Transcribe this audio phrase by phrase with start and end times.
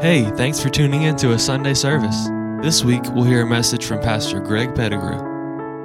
[0.00, 2.28] Hey, thanks for tuning in to a Sunday service.
[2.60, 5.16] This week, we'll hear a message from Pastor Greg Pettigrew.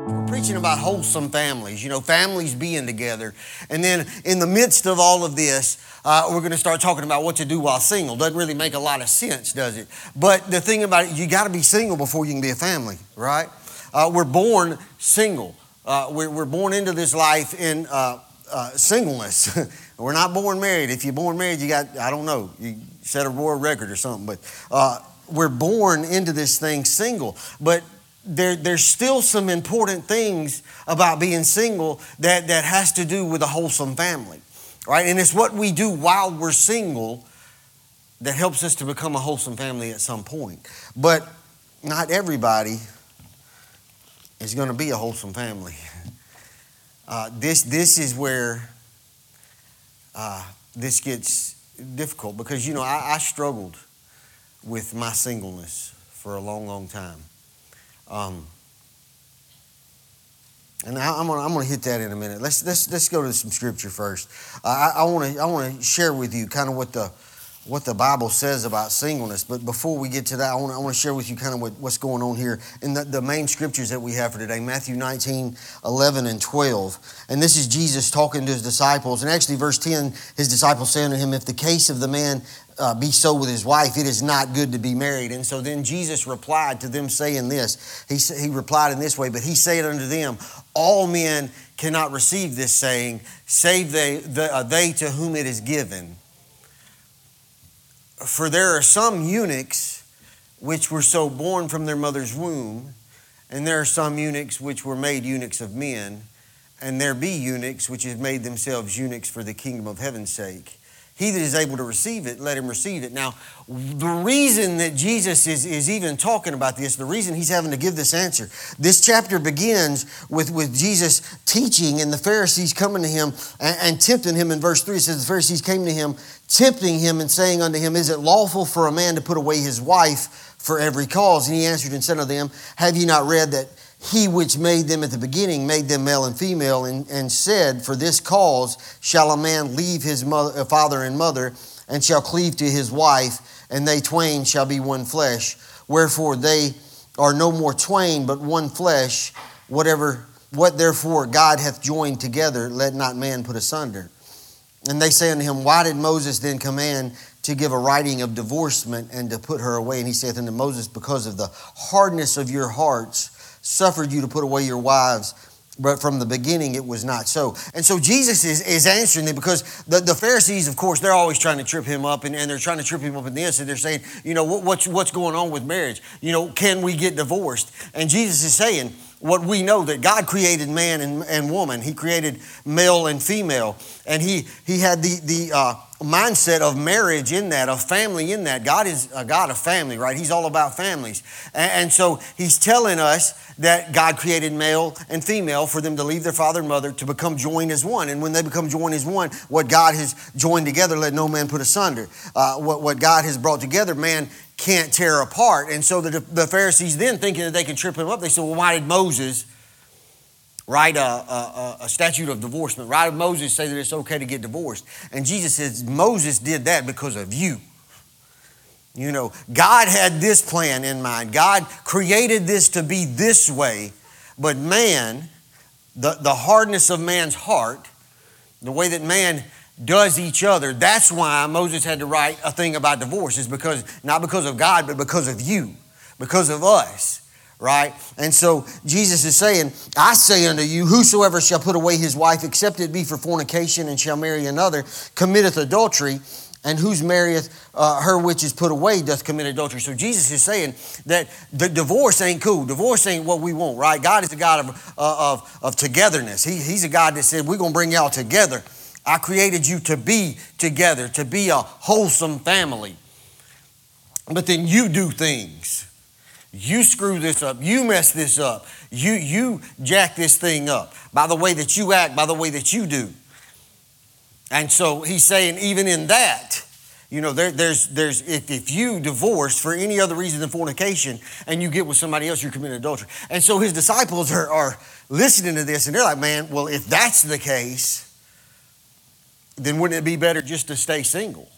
[0.05, 3.33] We're preaching about wholesome families, you know, families being together.
[3.69, 7.05] And then in the midst of all of this, uh, we're going to start talking
[7.05, 8.17] about what to do while single.
[8.17, 9.87] Doesn't really make a lot of sense, does it?
[10.13, 12.55] But the thing about it, you got to be single before you can be a
[12.55, 13.47] family, right?
[13.93, 15.55] Uh, we're born single.
[15.85, 18.19] Uh, we're, we're, born into this life in uh,
[18.51, 19.57] uh, singleness.
[19.97, 20.89] we're not born married.
[20.89, 23.95] If you're born married, you got, I don't know, you set a world record or
[23.95, 24.25] something.
[24.25, 24.39] But
[24.71, 27.37] uh, we're born into this thing single.
[27.59, 27.83] But
[28.25, 33.41] there, there's still some important things about being single that, that has to do with
[33.41, 34.41] a wholesome family,
[34.87, 35.07] right?
[35.07, 37.25] And it's what we do while we're single
[38.21, 40.67] that helps us to become a wholesome family at some point.
[40.95, 41.27] But
[41.83, 42.77] not everybody
[44.39, 45.73] is going to be a wholesome family.
[47.07, 48.69] Uh, this, this is where
[50.13, 51.60] uh, this gets
[51.95, 53.77] difficult because, you know, I, I, struggled
[54.63, 57.17] with my singleness for a long, long time.
[58.09, 58.47] Um,
[60.85, 62.41] and I, am gonna, I'm gonna hit that in a minute.
[62.41, 64.29] Let's, let's, let's go to some scripture first.
[64.63, 67.11] Uh, I, I, wanna, I wanna share with you kind of what the,
[67.65, 69.43] what the Bible says about singleness.
[69.43, 71.61] But before we get to that, I want to, I share with you kind of
[71.61, 74.59] what, what's going on here in the, the main scriptures that we have for today
[74.59, 77.25] Matthew 19, 11, and 12.
[77.29, 79.21] And this is Jesus talking to his disciples.
[79.21, 82.41] And actually, verse 10, his disciples saying to him, If the case of the man
[82.79, 85.31] uh, be so with his wife, it is not good to be married.
[85.31, 88.05] And so then Jesus replied to them, saying this.
[88.09, 90.37] He, he replied in this way, but he said unto them,
[90.73, 95.61] All men cannot receive this saying, save they, the, uh, they to whom it is
[95.61, 96.15] given.
[98.25, 100.03] For there are some eunuchs
[100.59, 102.93] which were so born from their mother's womb,
[103.49, 106.23] and there are some eunuchs which were made eunuchs of men,
[106.79, 110.79] and there be eunuchs which have made themselves eunuchs for the kingdom of heaven's sake.
[111.15, 113.11] He that is able to receive it, let him receive it.
[113.11, 113.35] Now,
[113.67, 117.77] the reason that Jesus is, is even talking about this, the reason he's having to
[117.77, 123.07] give this answer, this chapter begins with, with Jesus teaching and the Pharisees coming to
[123.07, 124.51] him and, and tempting him.
[124.51, 126.15] In verse 3, it says, The Pharisees came to him,
[126.47, 129.57] tempting him and saying unto him, Is it lawful for a man to put away
[129.57, 131.47] his wife for every cause?
[131.47, 133.67] And he answered and said unto them, Have ye not read that
[134.03, 137.85] he which made them at the beginning made them male and female, and, and said,
[137.85, 141.53] For this cause shall a man leave his mother, uh, father and mother,
[141.87, 145.55] and shall cleave to his wife, and they twain shall be one flesh.
[145.87, 146.71] Wherefore they
[147.19, 149.33] are no more twain, but one flesh.
[149.67, 154.09] Whatever, what therefore God hath joined together, let not man put asunder.
[154.89, 157.13] And they say unto him, Why did Moses then command
[157.43, 159.99] to give a writing of divorcement and to put her away?
[159.99, 163.29] And he saith unto Moses, Because of the hardness of your hearts,
[163.61, 165.33] suffered you to put away your wives,
[165.79, 167.55] but from the beginning it was not so.
[167.73, 171.39] And so Jesus is, is answering them because the, the Pharisees, of course, they're always
[171.39, 173.59] trying to trip him up and, and they're trying to trip him up in this
[173.59, 176.01] and they're saying, you know, what, what's, what's going on with marriage?
[176.21, 177.71] You know, can we get divorced?
[177.93, 181.81] And Jesus is saying, what we know that God created man and, and woman.
[181.81, 183.77] He created male and female.
[184.05, 188.43] And he, he had the, the uh, mindset of marriage in that, of family in
[188.45, 188.63] that.
[188.63, 190.17] God is a God of family, right?
[190.17, 191.21] He's all about families.
[191.53, 196.03] And, and, so he's telling us that God created male and female for them to
[196.03, 198.09] leave their father and mother to become joined as one.
[198.09, 201.47] And when they become joined as one, what God has joined together, let no man
[201.47, 202.07] put asunder.
[202.35, 205.69] Uh, what, what God has brought together, man can't tear apart.
[205.71, 208.43] And so the, the Pharisees then thinking that they can trip him up, they said,
[208.43, 209.45] well, why did Moses
[210.71, 212.89] write a, a, a, statute of divorcement.
[212.89, 214.85] Why did Moses say that it's okay to get divorced?
[215.11, 217.57] And Jesus says, Moses did that because of you.
[218.95, 221.33] You know, God had this plan in mind.
[221.33, 223.91] God created this to be this way,
[224.39, 225.29] but man,
[225.95, 227.89] the, the hardness of man's heart,
[228.61, 229.43] the way that man
[229.83, 233.83] does each other, that's why Moses had to write a thing about divorce, is because,
[234.03, 235.75] not because of God, but because of you,
[236.17, 237.20] because of us
[237.61, 237.93] right?
[238.17, 242.43] And so Jesus is saying, I say unto you, whosoever shall put away his wife,
[242.43, 244.83] except it be for fornication, and shall marry another,
[245.15, 246.19] committeth adultery.
[246.63, 249.81] And whose marrieth uh, her which is put away doth commit adultery.
[249.81, 250.75] So Jesus is saying
[251.07, 252.65] that the divorce ain't cool.
[252.67, 253.99] Divorce ain't what we want, right?
[253.99, 256.43] God is a God of, uh, of, of togetherness.
[256.43, 258.61] He, he's a God that said, We're going to bring y'all together.
[259.03, 262.95] I created you to be together, to be a wholesome family.
[264.27, 265.90] But then you do things
[266.53, 267.57] you screw this up.
[267.61, 268.65] You mess this up.
[268.89, 272.49] You, you jack this thing up by the way that you act, by the way
[272.49, 273.09] that you do.
[274.51, 276.61] And so he's saying, even in that,
[277.09, 281.19] you know, there, there's, there's, if, if you divorce for any other reason than fornication
[281.47, 283.07] and you get with somebody else, you're committing adultery.
[283.29, 284.77] And so his disciples are, are
[285.09, 288.07] listening to this and they're like, man, well, if that's the case,
[289.55, 291.49] then wouldn't it be better just to stay single?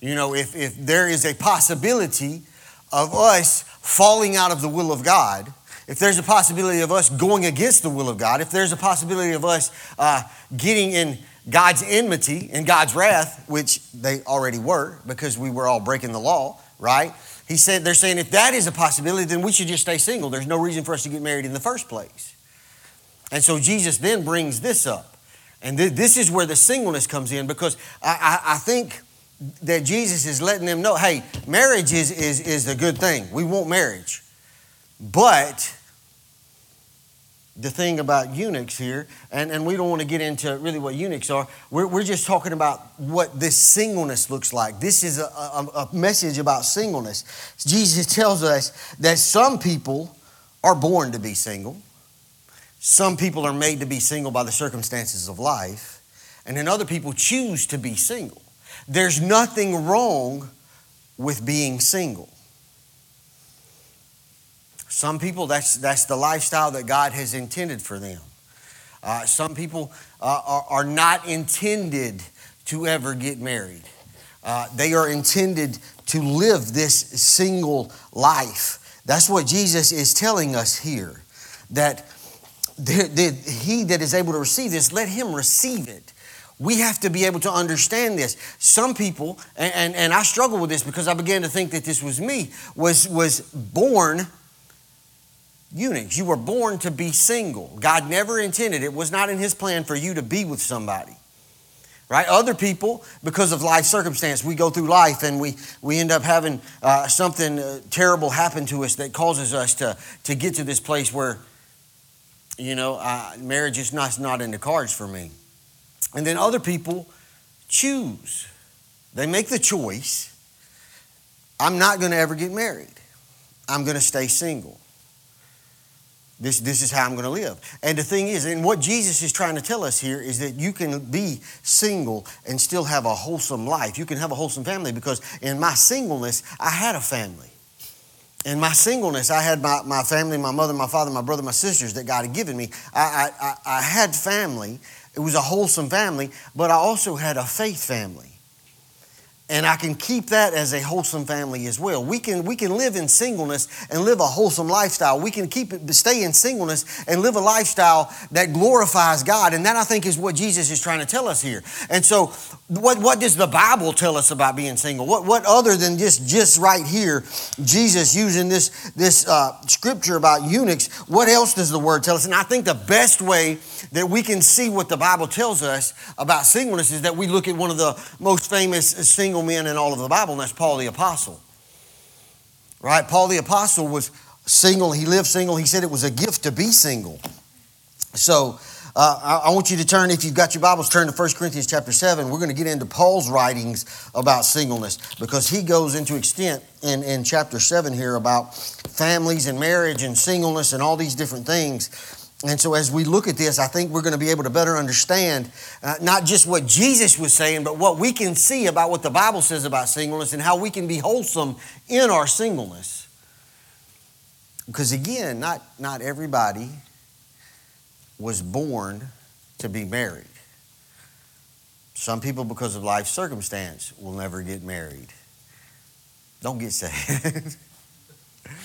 [0.00, 2.42] You know, if, if there is a possibility
[2.92, 5.52] of us falling out of the will of God,
[5.88, 8.76] if there's a possibility of us going against the will of God, if there's a
[8.76, 10.22] possibility of us uh,
[10.56, 11.18] getting in
[11.50, 16.20] God's enmity and God's wrath, which they already were because we were all breaking the
[16.20, 17.12] law, right?
[17.48, 20.30] He said they're saying if that is a possibility, then we should just stay single.
[20.30, 22.36] There's no reason for us to get married in the first place.
[23.32, 25.16] And so Jesus then brings this up.
[25.62, 29.00] And th- this is where the singleness comes in because I, I, I think
[29.62, 33.30] that Jesus is letting them know hey, marriage is, is, is a good thing.
[33.32, 34.22] We want marriage.
[35.00, 35.74] But
[37.56, 40.94] the thing about eunuchs here, and, and we don't want to get into really what
[40.94, 44.80] eunuchs are, we're, we're just talking about what this singleness looks like.
[44.80, 47.24] This is a, a, a message about singleness.
[47.58, 50.16] Jesus tells us that some people
[50.64, 51.76] are born to be single,
[52.78, 56.00] some people are made to be single by the circumstances of life,
[56.46, 58.41] and then other people choose to be single.
[58.88, 60.50] There's nothing wrong
[61.16, 62.28] with being single.
[64.88, 68.20] Some people, that's, that's the lifestyle that God has intended for them.
[69.02, 69.90] Uh, some people
[70.20, 72.22] uh, are, are, not intended
[72.66, 73.82] to ever get married.
[74.44, 79.00] Uh, they are intended to live this single life.
[79.04, 81.22] That's what Jesus is telling us here.
[81.70, 82.06] That
[82.78, 86.11] the, the, he that is able to receive this, let him receive it.
[86.58, 88.36] We have to be able to understand this.
[88.58, 91.84] Some people, and, and, and I struggle with this because I began to think that
[91.84, 94.26] this was me, was, was born
[95.74, 96.16] eunuchs.
[96.16, 97.76] You were born to be single.
[97.80, 101.16] God never intended it, was not in His plan for you to be with somebody.
[102.08, 102.26] Right?
[102.28, 106.22] Other people, because of life circumstance, we go through life and we, we end up
[106.22, 110.64] having uh, something uh, terrible happen to us that causes us to, to get to
[110.64, 111.38] this place where,
[112.58, 115.30] you know, uh, marriage is not, not in the cards for me.
[116.14, 117.08] And then other people
[117.68, 118.46] choose.
[119.14, 120.32] They make the choice
[121.62, 122.94] I'm not going to ever get married,
[123.68, 124.80] I'm going to stay single.
[126.40, 127.60] This, this is how I'm going to live.
[127.84, 130.56] And the thing is, and what Jesus is trying to tell us here is that
[130.56, 133.96] you can be single and still have a wholesome life.
[133.96, 137.51] You can have a wholesome family because in my singleness, I had a family.
[138.44, 141.52] In my singleness, I had my, my family, my mother, my father, my brother, my
[141.52, 142.70] sisters that God had given me.
[142.92, 144.80] I, I, I had family.
[145.14, 148.31] It was a wholesome family, but I also had a faith family
[149.52, 152.02] and I can keep that as a wholesome family as well.
[152.02, 155.20] We can, we can live in singleness and live a wholesome lifestyle.
[155.20, 159.52] We can keep it, stay in singleness and live a lifestyle that glorifies God.
[159.52, 161.62] And that I think is what Jesus is trying to tell us here.
[161.90, 162.28] And so,
[162.68, 165.06] what, what does the Bible tell us about being single?
[165.06, 167.22] What, what other than just, just right here,
[167.62, 172.24] Jesus using this, this uh, scripture about eunuchs, what else does the word tell us?
[172.24, 173.58] And I think the best way
[173.92, 177.48] that we can see what the Bible tells us about singleness is that we look
[177.48, 180.40] at one of the most famous single single men in all of the Bible, and
[180.40, 181.40] that's Paul the Apostle.
[182.80, 183.06] Right?
[183.06, 184.10] Paul the Apostle was
[184.46, 184.92] single.
[184.92, 185.56] He lived single.
[185.56, 187.20] He said it was a gift to be single.
[188.14, 188.58] So
[188.94, 191.30] uh, I, I want you to turn, if you've got your Bibles, turn to 1
[191.36, 192.28] Corinthians chapter 7.
[192.28, 197.02] We're going to get into Paul's writings about singleness because he goes into extent in,
[197.02, 202.21] in chapter 7 here about families and marriage and singleness and all these different things.
[202.44, 204.50] And so, as we look at this, I think we're going to be able to
[204.50, 205.50] better understand
[205.82, 209.10] uh, not just what Jesus was saying, but what we can see about what the
[209.10, 211.56] Bible says about singleness and how we can be wholesome
[211.88, 213.06] in our singleness.
[214.66, 216.68] Because, again, not, not everybody
[218.18, 219.08] was born
[219.58, 220.24] to be married.
[221.94, 225.08] Some people, because of life circumstance, will never get married.
[226.40, 227.54] Don't get sad.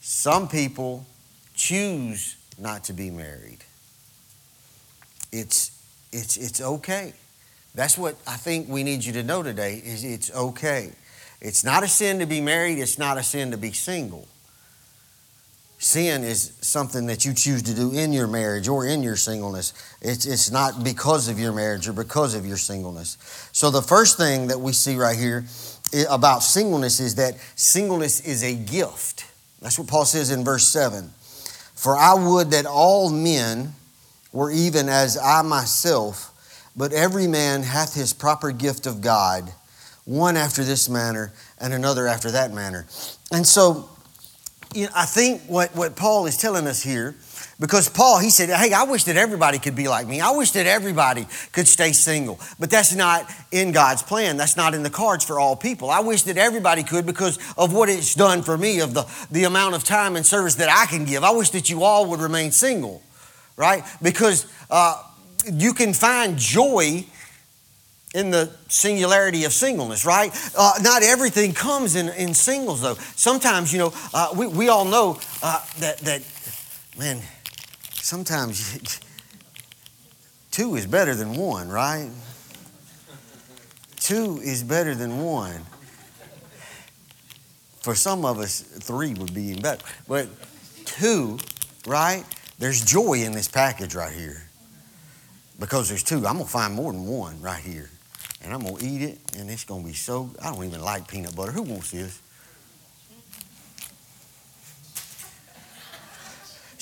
[0.00, 1.06] Some people
[1.54, 3.58] choose not to be married.
[5.32, 5.70] It's,
[6.12, 7.12] it's, it's okay.
[7.74, 10.92] That's what I think we need you to know today is it's okay.
[11.40, 14.26] It's not a sin to be married, it's not a sin to be single.
[15.78, 19.74] Sin is something that you choose to do in your marriage or in your singleness.
[20.00, 23.18] It's, it's not because of your marriage or because of your singleness.
[23.52, 25.44] So, the first thing that we see right here
[25.92, 29.26] eh, about singleness is that singleness is a gift.
[29.60, 31.12] That's what Paul says in verse 7.
[31.76, 33.74] For I would that all men
[34.32, 36.32] were even as I myself,
[36.74, 39.52] but every man hath his proper gift of God,
[40.04, 42.86] one after this manner and another after that manner.
[43.30, 43.88] And so,
[44.74, 47.14] you know, I think what, what Paul is telling us here
[47.58, 50.20] because Paul, he said, Hey, I wish that everybody could be like me.
[50.20, 52.38] I wish that everybody could stay single.
[52.58, 54.36] But that's not in God's plan.
[54.36, 55.88] That's not in the cards for all people.
[55.88, 59.44] I wish that everybody could because of what it's done for me, of the, the
[59.44, 61.24] amount of time and service that I can give.
[61.24, 63.02] I wish that you all would remain single,
[63.56, 63.82] right?
[64.02, 65.02] Because uh,
[65.50, 67.06] you can find joy
[68.14, 70.30] in the singularity of singleness, right?
[70.56, 72.94] Uh, not everything comes in, in singles, though.
[73.14, 76.22] Sometimes, you know, uh, we, we all know uh, that, that,
[76.98, 77.20] man,
[78.06, 78.78] sometimes
[80.52, 82.08] two is better than one, right?
[83.96, 85.62] Two is better than one.
[87.80, 89.84] For some of us, three would be even better.
[90.06, 90.28] But
[90.84, 91.38] two,
[91.86, 92.24] right?
[92.60, 94.42] There's joy in this package right here.
[95.58, 96.26] Because there's two.
[96.26, 97.90] I'm going to find more than one right here.
[98.42, 100.30] And I'm going to eat it, and it's going to be so.
[100.40, 101.50] I don't even like peanut butter.
[101.50, 102.20] Who wants this?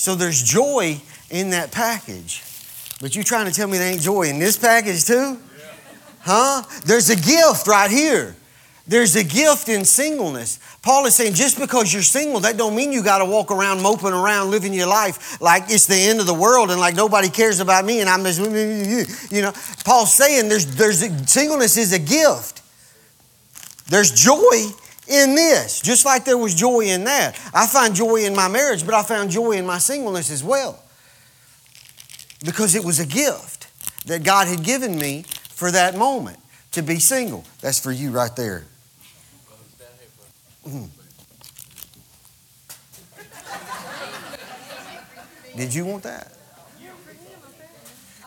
[0.05, 2.43] So there's joy in that package.
[3.01, 5.39] But you're trying to tell me there ain't joy in this package too?
[6.21, 6.63] Huh?
[6.85, 8.37] There's a gift right here.
[8.87, 10.59] There's a gift in singleness.
[10.83, 13.81] Paul is saying just because you're single, that don't mean you got to walk around
[13.81, 17.31] moping around living your life like it's the end of the world and like nobody
[17.31, 18.41] cares about me and I'm just,
[19.33, 19.53] you know.
[19.87, 22.61] Paul's saying there's, there's a, singleness is a gift.
[23.89, 24.69] There's joy
[25.07, 27.39] in this, just like there was joy in that.
[27.53, 30.83] I find joy in my marriage, but I found joy in my singleness as well
[32.45, 33.69] because it was a gift
[34.07, 36.39] that God had given me for that moment
[36.73, 37.45] to be single.
[37.61, 38.65] That's for you right there.
[40.67, 40.89] Mm.
[45.57, 46.33] Did you want that?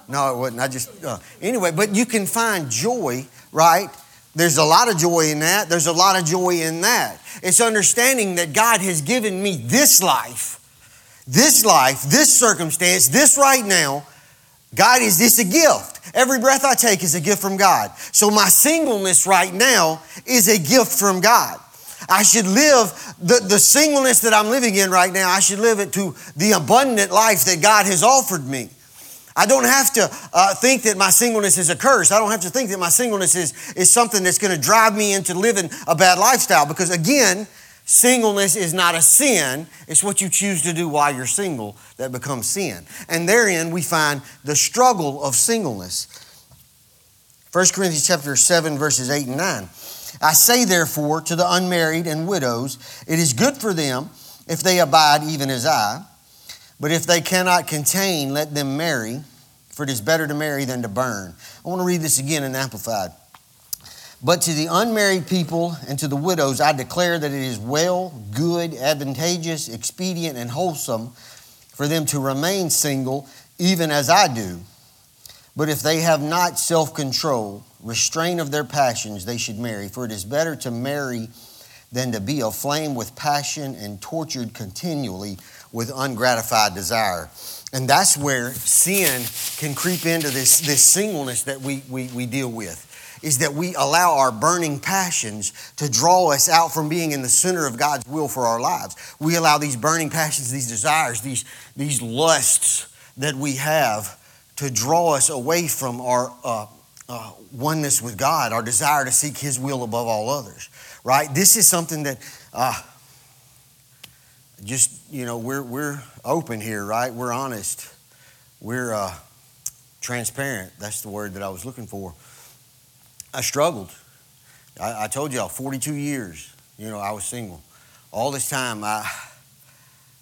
[0.07, 0.61] No, it wasn't.
[0.61, 3.89] I just, uh, anyway, but you can find joy, right?
[4.37, 5.67] There's a lot of joy in that.
[5.67, 7.19] There's a lot of joy in that.
[7.41, 10.59] It's understanding that God has given me this life,
[11.27, 14.05] this life, this circumstance, this right now.
[14.75, 16.01] God is this a gift.
[16.13, 17.89] Every breath I take is a gift from God.
[18.11, 21.57] So my singleness right now is a gift from God.
[22.07, 25.79] I should live the, the singleness that I'm living in right now, I should live
[25.79, 28.69] it to the abundant life that God has offered me.
[29.37, 32.11] I don't have to uh, think that my singleness is a curse.
[32.11, 34.95] I don't have to think that my singleness is, is something that's going to drive
[34.95, 37.45] me into living a bad lifestyle because, again,
[37.85, 39.67] singleness is not a sin.
[39.87, 42.87] It's what you choose to do while you're single that becomes sin.
[43.07, 46.07] And therein we find the struggle of singleness.
[47.51, 49.63] 1 Corinthians chapter 7, verses 8 and 9.
[50.19, 54.09] I say, therefore, to the unmarried and widows, it is good for them
[54.47, 56.03] if they abide even as I.
[56.79, 59.21] But if they cannot contain, let them marry,
[59.69, 61.33] for it is better to marry than to burn.
[61.65, 63.11] I want to read this again in Amplified.
[64.23, 68.09] But to the unmarried people and to the widows, I declare that it is well,
[68.35, 73.27] good, advantageous, expedient, and wholesome for them to remain single,
[73.59, 74.59] even as I do.
[75.55, 79.87] But if they have not self control, restraint of their passions, they should marry.
[79.87, 81.29] For it is better to marry
[81.91, 85.37] than to be aflame with passion and tortured continually
[85.71, 87.29] with ungratified desire.
[87.73, 89.23] And that's where sin
[89.57, 92.85] can creep into this, this singleness that we, we, we deal with.
[93.23, 97.29] Is that we allow our burning passions to draw us out from being in the
[97.29, 98.95] center of God's will for our lives.
[99.19, 101.43] We allow these burning passions, these desires, these,
[101.75, 104.19] these lusts that we have
[104.57, 106.67] to draw us away from our uh,
[107.09, 110.69] uh, oneness with God, our desire to seek His will above all others,
[111.03, 111.33] right?
[111.33, 112.19] This is something that
[112.53, 112.81] uh,
[114.63, 117.13] just, you know, we're, we're open here, right?
[117.13, 117.93] We're honest.
[118.59, 119.13] We're uh,
[120.01, 120.73] transparent.
[120.79, 122.13] That's the word that I was looking for.
[123.33, 123.91] I struggled.
[124.79, 127.61] I, I told y'all, 42 years, you know, I was single.
[128.11, 129.07] All this time, I,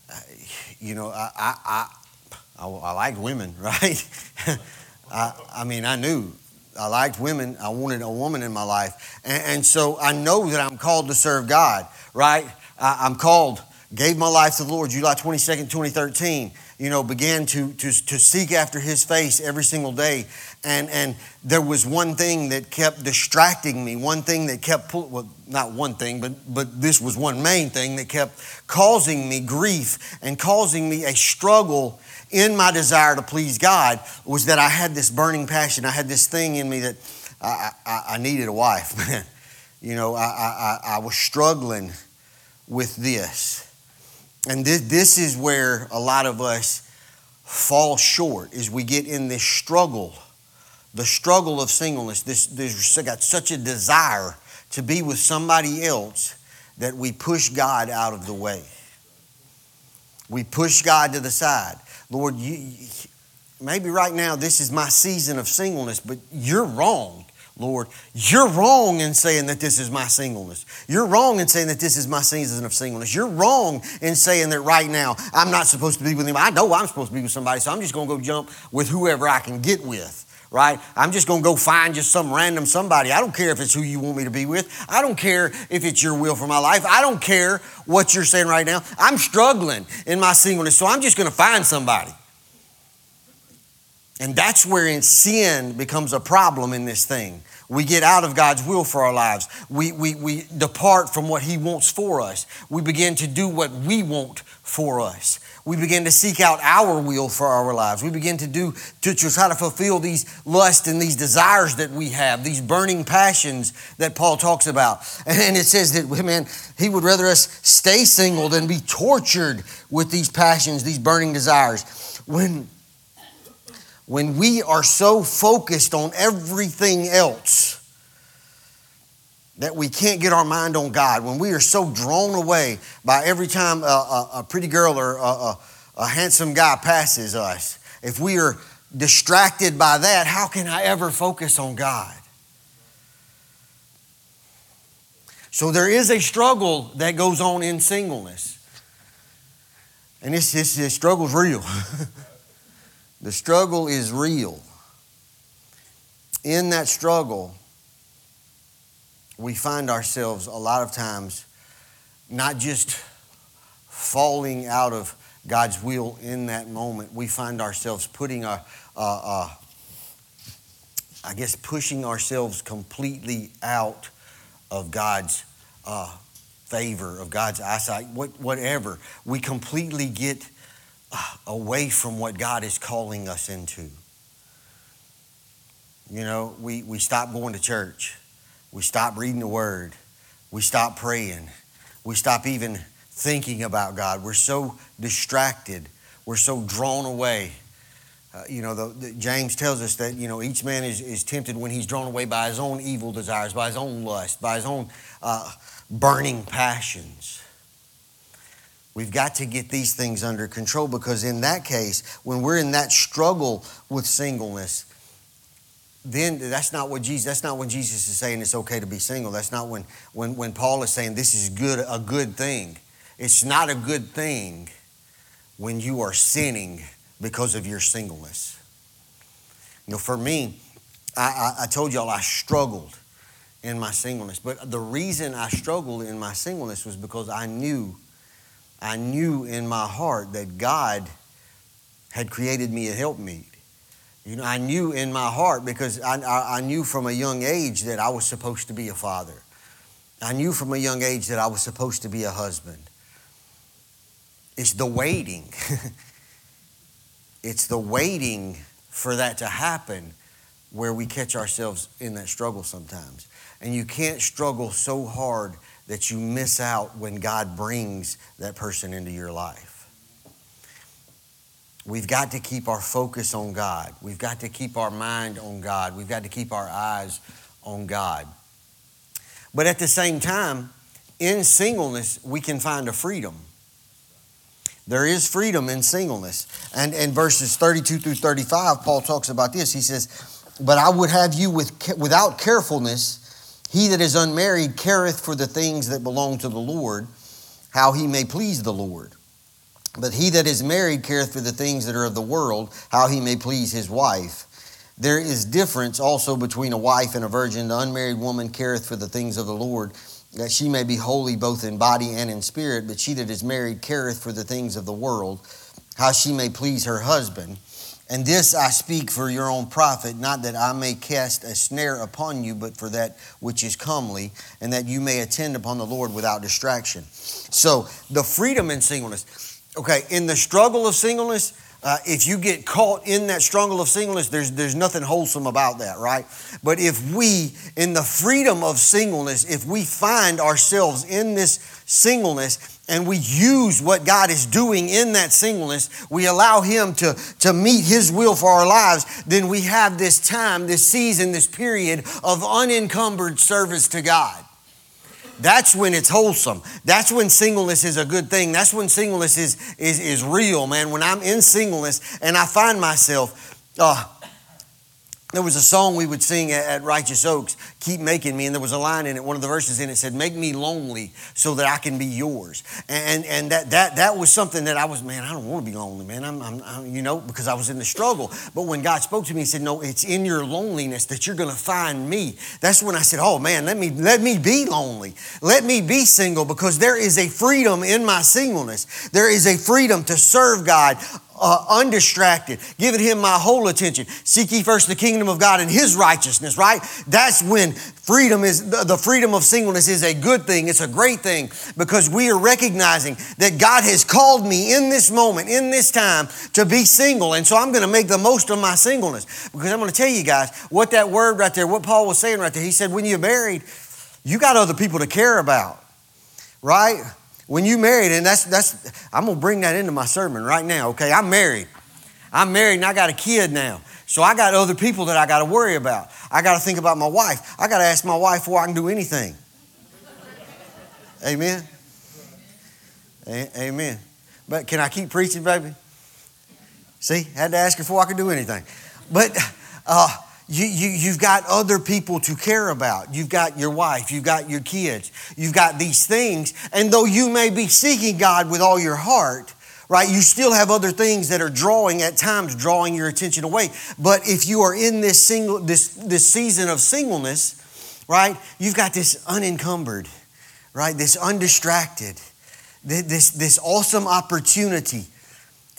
[0.10, 0.22] I
[0.80, 1.88] you know, I, I,
[2.60, 4.08] I, I liked women, right?
[5.12, 6.34] I, I mean, I knew
[6.80, 7.58] I liked women.
[7.62, 9.20] I wanted a woman in my life.
[9.24, 12.46] And, and so I know that I'm called to serve God, right?
[12.80, 13.62] I, I'm called,
[13.96, 16.52] gave my life to the Lord July 22nd, 2013.
[16.78, 20.26] You know, began to, to, to seek after his face every single day.
[20.64, 25.08] And, and there was one thing that kept distracting me, one thing that kept, pull,
[25.08, 28.38] well, not one thing, but, but this was one main thing that kept
[28.68, 32.00] causing me grief and causing me a struggle
[32.32, 35.86] in my desire to please God was that I had this burning passion.
[35.86, 36.96] I had this thing in me that
[37.42, 39.24] I, I, I needed a wife, man.
[39.82, 41.94] You know, I, I, I was struggling
[42.68, 43.62] with this.
[44.48, 46.82] And this, this is where a lot of us
[47.44, 50.14] fall short is we get in this struggle,
[50.94, 52.22] the struggle of singleness.
[52.24, 54.36] This, this got such a desire
[54.72, 56.36] to be with somebody else
[56.78, 58.64] that we push God out of the way.
[60.30, 61.76] We push God to the side.
[62.10, 62.74] Lord, you,
[63.62, 67.25] maybe right now this is my season of singleness, but you're wrong.
[67.58, 70.66] Lord, you're wrong in saying that this is my singleness.
[70.90, 73.16] You're wrong in saying that this is my season of singleness.
[73.16, 76.36] You're wrong in saying that right now I'm not supposed to be with him.
[76.36, 78.50] I know I'm supposed to be with somebody, so I'm just going to go jump
[78.74, 80.80] with whoever I can get with right?
[80.96, 83.12] I'm just going to go find just some random somebody.
[83.12, 84.86] I don't care if it's who you want me to be with.
[84.88, 86.86] I don't care if it's your will for my life.
[86.86, 88.82] I don't care what you're saying right now.
[88.98, 92.14] I'm struggling in my singleness, so I'm just going to find somebody.
[94.20, 97.44] And that's where sin becomes a problem in this thing.
[97.68, 99.50] We get out of God's will for our lives.
[99.70, 102.46] We, we, we depart from what He wants for us.
[102.70, 105.40] We begin to do what we want for us.
[105.66, 108.04] We begin to seek out our will for our lives.
[108.04, 111.90] We begin to do to, to try to fulfill these lusts and these desires that
[111.90, 115.00] we have, these burning passions that Paul talks about.
[115.28, 116.46] And it says that, man,
[116.78, 122.22] he would rather us stay single than be tortured with these passions, these burning desires.
[122.28, 122.68] When
[124.06, 127.82] when we are so focused on everything else
[129.58, 133.24] that we can't get our mind on God, when we are so drawn away by
[133.24, 135.56] every time a, a, a pretty girl or a,
[135.98, 138.58] a handsome guy passes us, if we are
[138.96, 142.16] distracted by that, how can I ever focus on God?
[145.52, 148.60] So there is a struggle that goes on in singleness.
[150.22, 151.64] And this, this, this struggle's real.
[153.26, 154.62] The struggle is real.
[156.44, 157.56] In that struggle,
[159.36, 161.44] we find ourselves a lot of times
[162.30, 162.92] not just
[163.90, 165.16] falling out of
[165.48, 168.64] God's will in that moment, we find ourselves putting a,
[168.96, 169.58] a, a
[171.24, 174.08] I guess, pushing ourselves completely out
[174.70, 175.46] of God's
[175.84, 176.16] uh,
[176.66, 179.00] favor, of God's eyesight, what, whatever.
[179.26, 180.48] We completely get
[181.48, 183.90] away from what God is calling us into.
[186.10, 188.16] You know, we, we stop going to church.
[188.72, 189.94] We stop reading the Word.
[190.52, 191.50] We stop praying.
[192.04, 192.80] We stop even
[193.10, 194.24] thinking about God.
[194.24, 195.90] We're so distracted.
[196.26, 197.54] We're so drawn away.
[198.34, 201.24] Uh, you know, the, the, James tells us that, you know, each man is, is
[201.24, 204.56] tempted when he's drawn away by his own evil desires, by his own lust, by
[204.56, 204.90] his own
[205.22, 205.50] uh,
[205.90, 207.42] burning passions.
[208.96, 212.72] We've got to get these things under control because, in that case, when we're in
[212.72, 214.86] that struggle with singleness,
[216.06, 219.00] then that's not what Jesus that's not when Jesus is saying it's okay to be
[219.00, 219.32] single.
[219.32, 222.78] That's not when when, when Paul is saying this is good a good thing.
[223.18, 224.70] It's not a good thing
[225.58, 226.82] when you are sinning
[227.20, 228.58] because of your singleness.
[229.88, 230.60] You know, for me,
[231.18, 231.22] I,
[231.60, 232.98] I, I told y'all I struggled
[233.62, 234.40] in my singleness.
[234.40, 237.98] But the reason I struggled in my singleness was because I knew
[238.86, 241.10] I knew in my heart that God
[242.12, 243.48] had created me a helpmeet.
[244.26, 247.42] You know, I knew in my heart because I, I, I, knew from a young
[247.42, 249.42] age that I was supposed to be a father.
[250.22, 252.84] I knew from a young age that I was supposed to be a husband.
[254.56, 255.52] It's the waiting.
[257.44, 258.58] it's the waiting
[258.90, 260.14] for that to happen
[260.72, 263.28] where we catch ourselves in that struggle sometimes.
[263.62, 265.56] And you can't struggle so hard
[265.88, 269.88] that you miss out when God brings that person into your life.
[271.86, 273.94] We've got to keep our focus on God.
[274.02, 275.96] We've got to keep our mind on God.
[275.96, 277.20] We've got to keep our eyes
[277.64, 278.28] on God.
[279.54, 280.72] But at the same time,
[281.20, 283.36] in singleness, we can find a freedom.
[284.88, 286.48] There is freedom in singleness.
[286.76, 289.72] And in verses 32 through 35, Paul talks about this.
[289.72, 290.08] He says,
[290.60, 293.25] But I would have you with, without carefulness
[293.70, 297.08] he that is unmarried careth for the things that belong to the Lord,
[297.72, 299.12] how he may please the Lord.
[299.98, 303.08] But he that is married careth for the things that are of the world, how
[303.08, 304.46] he may please his wife.
[304.98, 307.68] There is difference also between a wife and a virgin.
[307.68, 309.92] The unmarried woman careth for the things of the Lord,
[310.36, 312.88] that she may be holy both in body and in spirit.
[312.88, 315.40] But she that is married careth for the things of the world,
[315.96, 317.58] how she may please her husband.
[318.08, 322.02] And this I speak for your own profit, not that I may cast a snare
[322.02, 325.86] upon you, but for that which is comely, and that you may attend upon the
[325.86, 327.04] Lord without distraction.
[327.12, 329.62] So, the freedom in singleness.
[329.76, 333.88] Okay, in the struggle of singleness, uh, if you get caught in that struggle of
[333.88, 336.26] singleness, there's, there's nothing wholesome about that, right?
[336.64, 342.75] But if we, in the freedom of singleness, if we find ourselves in this singleness,
[342.88, 347.54] and we use what God is doing in that singleness, we allow Him to, to
[347.54, 352.00] meet His will for our lives, then we have this time, this season, this period
[352.24, 354.44] of unencumbered service to God.
[355.40, 356.62] That's when it's wholesome.
[356.86, 358.52] That's when singleness is a good thing.
[358.52, 360.92] That's when singleness is, is, is real, man.
[360.92, 364.06] When I'm in singleness and I find myself, uh,
[365.36, 368.62] there was a song we would sing at, Righteous Oaks, Keep Making Me, and there
[368.62, 371.14] was a line in it, one of the verses in it said, Make me lonely
[371.34, 372.64] so that I can be yours.
[372.88, 375.72] And, and that, that, that was something that I was, man, I don't want to
[375.72, 376.24] be lonely, man.
[376.24, 378.32] I'm, I'm, I'm, you know, because I was in the struggle.
[378.54, 381.36] But when God spoke to me, He said, No, it's in your loneliness that you're
[381.36, 382.38] going to find me.
[382.62, 385.16] That's when I said, Oh, man, let me, let me be lonely.
[385.42, 389.10] Let me be single because there is a freedom in my singleness.
[389.10, 390.98] There is a freedom to serve God
[391.40, 394.06] uh, undistracted, giving Him my whole attention.
[394.24, 396.82] Seek ye first the kingdom of God and His righteousness, right?
[397.08, 400.68] That's when freedom is, the freedom of singleness is a good thing.
[400.68, 405.12] It's a great thing because we are recognizing that God has called me in this
[405.12, 407.34] moment, in this time, to be single.
[407.34, 409.96] And so I'm going to make the most of my singleness because I'm going to
[409.96, 412.64] tell you guys what that word right there, what Paul was saying right there.
[412.64, 413.64] He said, when you're married,
[414.24, 415.84] you got other people to care about,
[416.62, 417.04] right?
[417.48, 420.90] When you married, and that's that's I'm gonna bring that into my sermon right now,
[420.90, 421.12] okay?
[421.12, 421.68] I'm married.
[422.34, 423.82] I'm married and I got a kid now.
[424.08, 426.10] So I got other people that I gotta worry about.
[426.32, 427.56] I gotta think about my wife.
[427.60, 429.36] I gotta ask my wife before I can do anything.
[431.26, 431.64] Amen.
[433.28, 434.00] A- amen.
[434.48, 435.74] But can I keep preaching, baby?
[437.00, 438.64] See, had to ask her before I could do anything.
[439.12, 439.38] But
[439.86, 440.08] uh,
[440.48, 443.14] you, you, you've got other people to care about.
[443.14, 446.54] You've got your wife, you've got your kids, you've got these things.
[446.72, 449.54] And though you may be seeking God with all your heart,
[449.90, 453.70] right, you still have other things that are drawing, at times, drawing your attention away.
[453.98, 458.94] But if you are in this, single, this, this season of singleness, right, you've got
[458.94, 460.08] this unencumbered,
[460.74, 462.22] right, this undistracted,
[462.84, 465.06] this, this awesome opportunity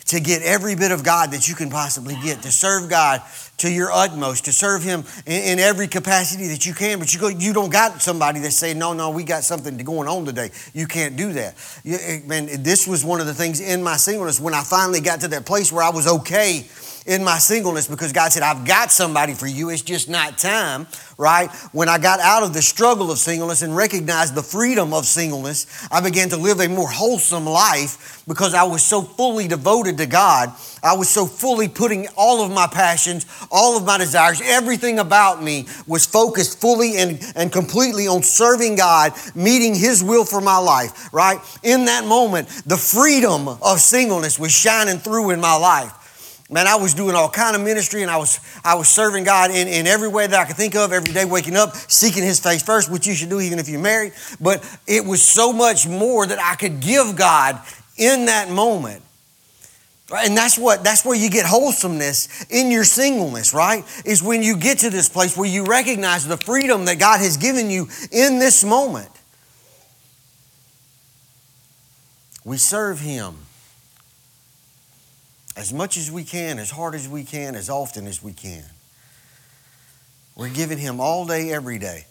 [0.06, 3.22] to get every bit of God that you can possibly get, to serve God
[3.58, 6.98] to your utmost, to serve Him in, in, every capacity that you can.
[6.98, 10.08] But you go, you don't got somebody that's saying, "No, no, we got something going
[10.08, 11.54] on today." You can't do that.
[11.84, 15.00] You, eh, man, this was one of the things in my singleness when I finally
[15.00, 16.66] got to that place where I was okay
[17.06, 19.70] in my singleness because God said, I've got somebody for you.
[19.70, 21.50] It's just not time, right?
[21.72, 25.66] When I got out of the struggle of singleness and recognized the freedom of singleness,
[25.90, 30.06] I began to live a more wholesome life because I was so fully devoted to
[30.06, 30.52] God.
[30.82, 35.42] I was so fully putting all of my passions, all of my desires, everything about
[35.42, 40.58] me was focused fully and, and completely on serving God, meeting His will for my
[40.58, 41.38] life, right?
[41.62, 45.92] In that moment, the freedom of singleness was shining through in my life.
[46.48, 49.50] Man, I was doing all kind of ministry and I was, I was serving God
[49.50, 52.38] in, in every way that I could think of, every day waking up, seeking His
[52.38, 54.12] face first, which you should do even if you're married.
[54.40, 57.60] But it was so much more that I could give God
[57.96, 59.02] in that moment.
[60.14, 63.84] And that's what that's where you get wholesomeness in your singleness, right?
[64.04, 67.36] Is when you get to this place where you recognize the freedom that God has
[67.36, 69.08] given you in this moment.
[72.44, 73.45] We serve Him
[75.56, 78.64] as much as we can, as hard as we can, as often as we can.
[80.36, 82.06] We're giving Him all day, every day,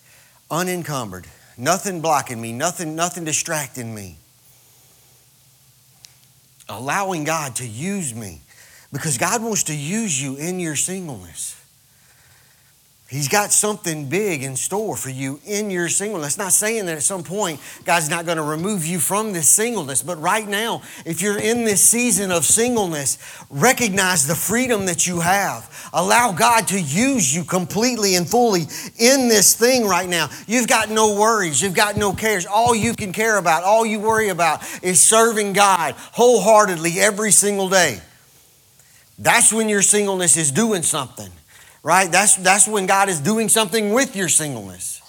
[0.50, 1.28] unencumbered,
[1.58, 4.18] nothing blocking me, nothing, nothing distracting me.
[6.68, 8.42] Allowing God to use me
[8.92, 11.56] because God wants to use you in your singleness.
[13.08, 16.40] He's got something big in store for you in your singleness.
[16.40, 20.02] Not saying that at some point God's not going to remove you from this singleness,
[20.02, 23.20] but right now, if you're in this season of singleness,
[23.52, 25.90] recognize the freedom that you have.
[25.94, 28.62] Allow God to use you completely and fully
[28.98, 30.32] in this thing right now.
[30.48, 32.48] You've got no worries, you've got no cares.
[32.48, 37.70] All you can care about, all you worry about is serving God wholeheartedly every single
[37.70, 38.02] day.
[39.20, 41.30] That's when your singleness is doing something
[41.86, 42.12] right?
[42.12, 45.04] That's, that's when God is doing something with your singleness.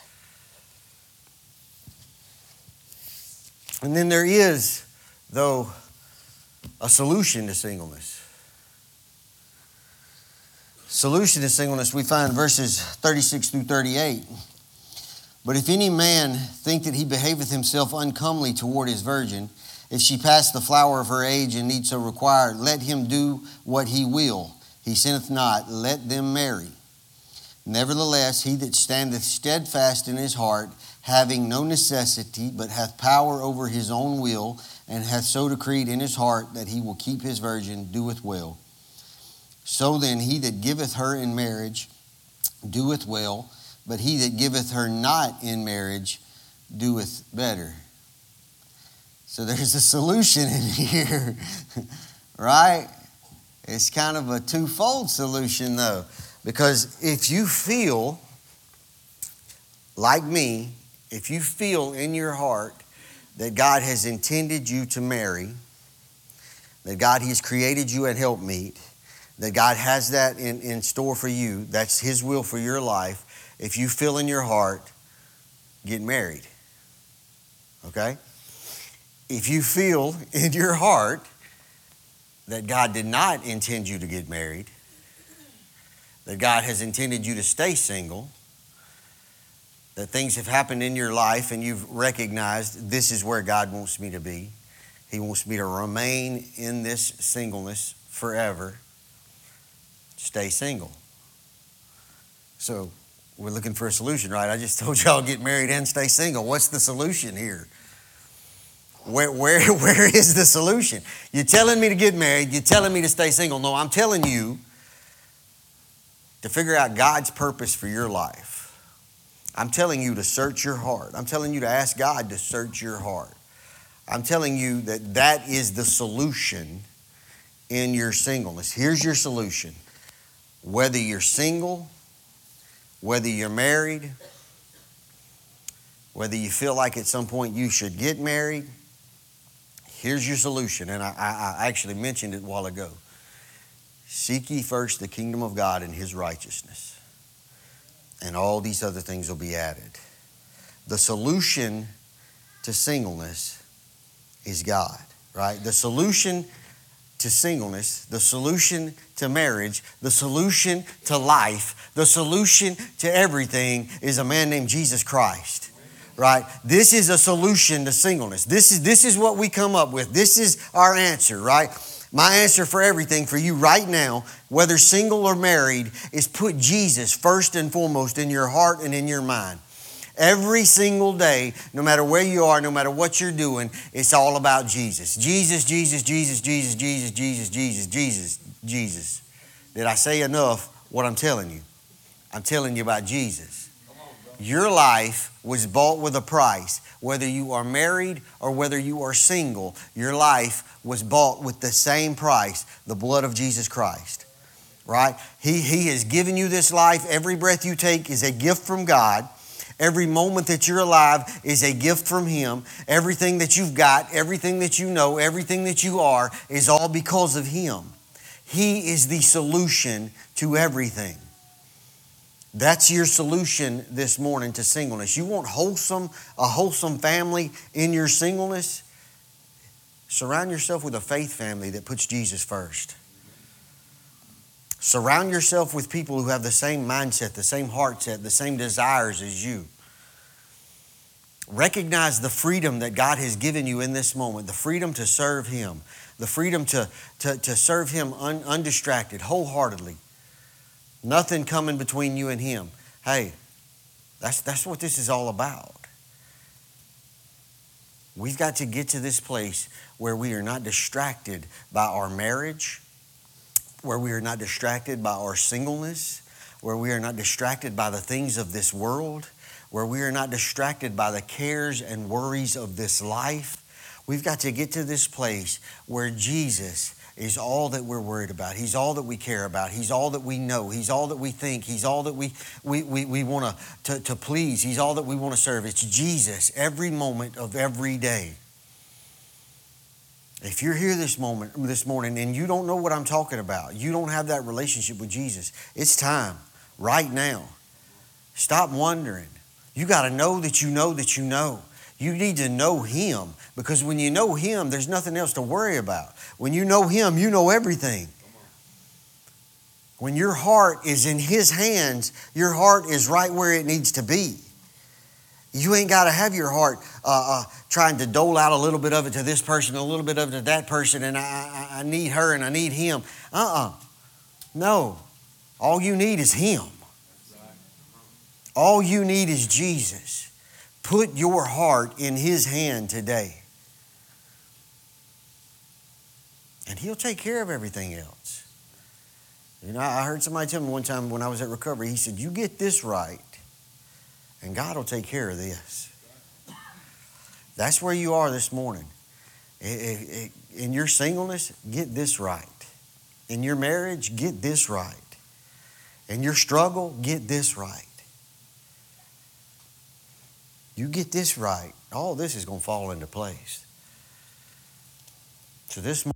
[3.82, 4.84] And then there is,
[5.30, 5.72] though,
[6.78, 8.22] a solution to singleness.
[10.86, 14.24] Solution to singleness we find verses 36 through 38.
[15.46, 19.48] But if any man think that he behaveth himself uncomely toward his virgin,
[19.90, 23.40] if she pass the flower of her age and need so require, let him do
[23.64, 24.55] what he will
[24.86, 26.68] he sinneth not, let them marry.
[27.66, 30.70] Nevertheless, he that standeth steadfast in his heart,
[31.02, 35.98] having no necessity, but hath power over his own will, and hath so decreed in
[35.98, 38.58] his heart that he will keep his virgin, doeth well.
[39.64, 41.88] So then, he that giveth her in marriage
[42.70, 43.50] doeth well,
[43.88, 46.20] but he that giveth her not in marriage
[46.74, 47.74] doeth better.
[49.26, 51.36] So there's a solution in here,
[52.38, 52.86] right?
[53.66, 56.04] It's kind of a twofold solution, though,
[56.44, 58.20] because if you feel
[59.96, 60.70] like me,
[61.10, 62.74] if you feel in your heart
[63.38, 65.50] that God has intended you to marry,
[66.84, 68.80] that God has created you at helpmeet,
[69.38, 73.54] that God has that in, in store for you, that's His will for your life,
[73.58, 74.82] if you feel in your heart,
[75.84, 76.46] get married.
[77.88, 78.16] Okay?
[79.28, 81.26] If you feel in your heart
[82.48, 84.66] that God did not intend you to get married,
[86.24, 88.30] that God has intended you to stay single,
[89.96, 93.98] that things have happened in your life and you've recognized this is where God wants
[93.98, 94.50] me to be.
[95.10, 98.78] He wants me to remain in this singleness forever.
[100.16, 100.92] Stay single.
[102.58, 102.90] So
[103.38, 104.50] we're looking for a solution, right?
[104.50, 106.44] I just told y'all get married and stay single.
[106.44, 107.68] What's the solution here?
[109.06, 111.02] Where, where, where is the solution?
[111.32, 113.58] You're telling me to get married, you're telling me to stay single.
[113.58, 114.58] No, I'm telling you
[116.42, 118.54] to figure out God's purpose for your life.
[119.54, 121.12] I'm telling you to search your heart.
[121.14, 123.32] I'm telling you to ask God to search your heart.
[124.06, 126.82] I'm telling you that that is the solution
[127.68, 128.70] in your singleness.
[128.70, 129.74] Here's your solution.
[130.62, 131.88] Whether you're single,
[133.00, 134.12] whether you're married,
[136.12, 138.66] whether you feel like at some point you should get married,
[140.00, 140.90] here's your solution.
[140.90, 142.90] And I, I, I actually mentioned it a while ago.
[144.06, 146.96] Seek ye first the kingdom of God and his righteousness
[148.22, 149.90] and all these other things will be added.
[150.86, 151.88] The solution
[152.62, 153.62] to singleness
[154.44, 154.98] is God,
[155.34, 155.62] right?
[155.62, 156.46] The solution
[157.18, 164.18] to singleness, the solution to marriage, the solution to life, the solution to everything is
[164.18, 165.70] a man named Jesus Christ.
[166.16, 166.44] Right?
[166.64, 168.44] This is a solution to singleness.
[168.44, 170.12] This is this is what we come up with.
[170.12, 171.68] This is our answer, right?
[172.12, 177.14] My answer for everything for you right now, whether single or married, is put Jesus
[177.14, 179.60] first and foremost in your heart and in your mind.
[180.16, 184.36] Every single day, no matter where you are, no matter what you're doing, it's all
[184.36, 185.14] about Jesus.
[185.16, 189.22] Jesus, Jesus, Jesus, Jesus, Jesus, Jesus, Jesus, Jesus, Jesus.
[189.74, 191.60] Did I say enough what I'm telling you?
[192.32, 193.65] I'm telling you about Jesus.
[194.38, 196.80] Your life was bought with a price.
[197.00, 201.72] Whether you are married or whether you are single, your life was bought with the
[201.72, 204.24] same price the blood of Jesus Christ.
[204.86, 205.16] Right?
[205.40, 207.04] He, he has given you this life.
[207.08, 209.28] Every breath you take is a gift from God.
[209.78, 212.62] Every moment that you're alive is a gift from Him.
[212.88, 217.36] Everything that you've got, everything that you know, everything that you are is all because
[217.36, 217.82] of Him.
[218.44, 221.16] He is the solution to everything.
[222.56, 225.14] That's your solution this morning to singleness.
[225.14, 228.82] You want wholesome, a wholesome family in your singleness?
[230.08, 232.96] Surround yourself with a faith family that puts Jesus first.
[234.80, 238.56] Surround yourself with people who have the same mindset, the same heart set, the same
[238.56, 239.66] desires as you.
[241.48, 245.48] Recognize the freedom that God has given you in this moment, the freedom to serve
[245.48, 245.82] Him,
[246.18, 246.88] the freedom to,
[247.18, 249.96] to, to serve Him un, undistracted, wholeheartedly.
[251.02, 252.70] Nothing coming between you and Him.
[253.04, 253.32] Hey,
[254.20, 255.74] that's, that's what this is all about.
[258.16, 262.80] We've got to get to this place where we are not distracted by our marriage,
[263.82, 266.22] where we are not distracted by our singleness,
[266.62, 269.28] where we are not distracted by the things of this world,
[269.70, 273.62] where we are not distracted by the cares and worries of this life.
[274.06, 278.56] We've got to get to this place where Jesus is all that we're worried about.
[278.56, 279.70] He's all that we care about.
[279.70, 280.68] He's all that we know.
[280.68, 281.64] He's all that we think.
[281.64, 284.62] He's all that we, we, we, we want to, to please.
[284.62, 285.64] He's all that we want to serve.
[285.64, 288.34] It's Jesus every moment of every day.
[290.42, 293.74] If you're here this moment this morning and you don't know what I'm talking about,
[293.74, 296.36] you don't have that relationship with Jesus, it's time
[296.78, 297.48] right now.
[298.34, 299.28] Stop wondering.
[299.74, 301.62] You got to know that you know that you know.
[301.98, 305.76] You need to know Him because when you know Him, there's nothing else to worry
[305.76, 306.16] about.
[306.36, 308.08] When you know Him, you know everything.
[309.98, 314.02] When your heart is in His hands, your heart is right where it needs to
[314.02, 314.36] be.
[315.52, 318.78] You ain't got to have your heart uh, uh, trying to dole out a little
[318.78, 321.16] bit of it to this person, a little bit of it to that person, and
[321.16, 321.20] I,
[321.72, 323.02] I, I need her and I need him.
[323.32, 323.68] Uh uh-uh.
[323.68, 323.72] uh
[324.54, 324.98] No.
[325.58, 326.62] All you need is Him.
[328.54, 330.25] All you need is Jesus.
[330.86, 333.42] Put your heart in His hand today.
[336.68, 338.46] And He'll take care of everything else.
[339.66, 341.96] You know, I heard somebody tell me one time when I was at recovery, he
[341.96, 343.18] said, You get this right,
[344.42, 345.92] and God will take care of this.
[347.56, 348.84] That's where you are this morning.
[349.60, 352.46] In your singleness, get this right.
[353.28, 354.94] In your marriage, get this right.
[356.08, 357.82] In your struggle, get this right.
[360.76, 363.64] You get this right, all this is going to fall into place.
[365.68, 366.06] So this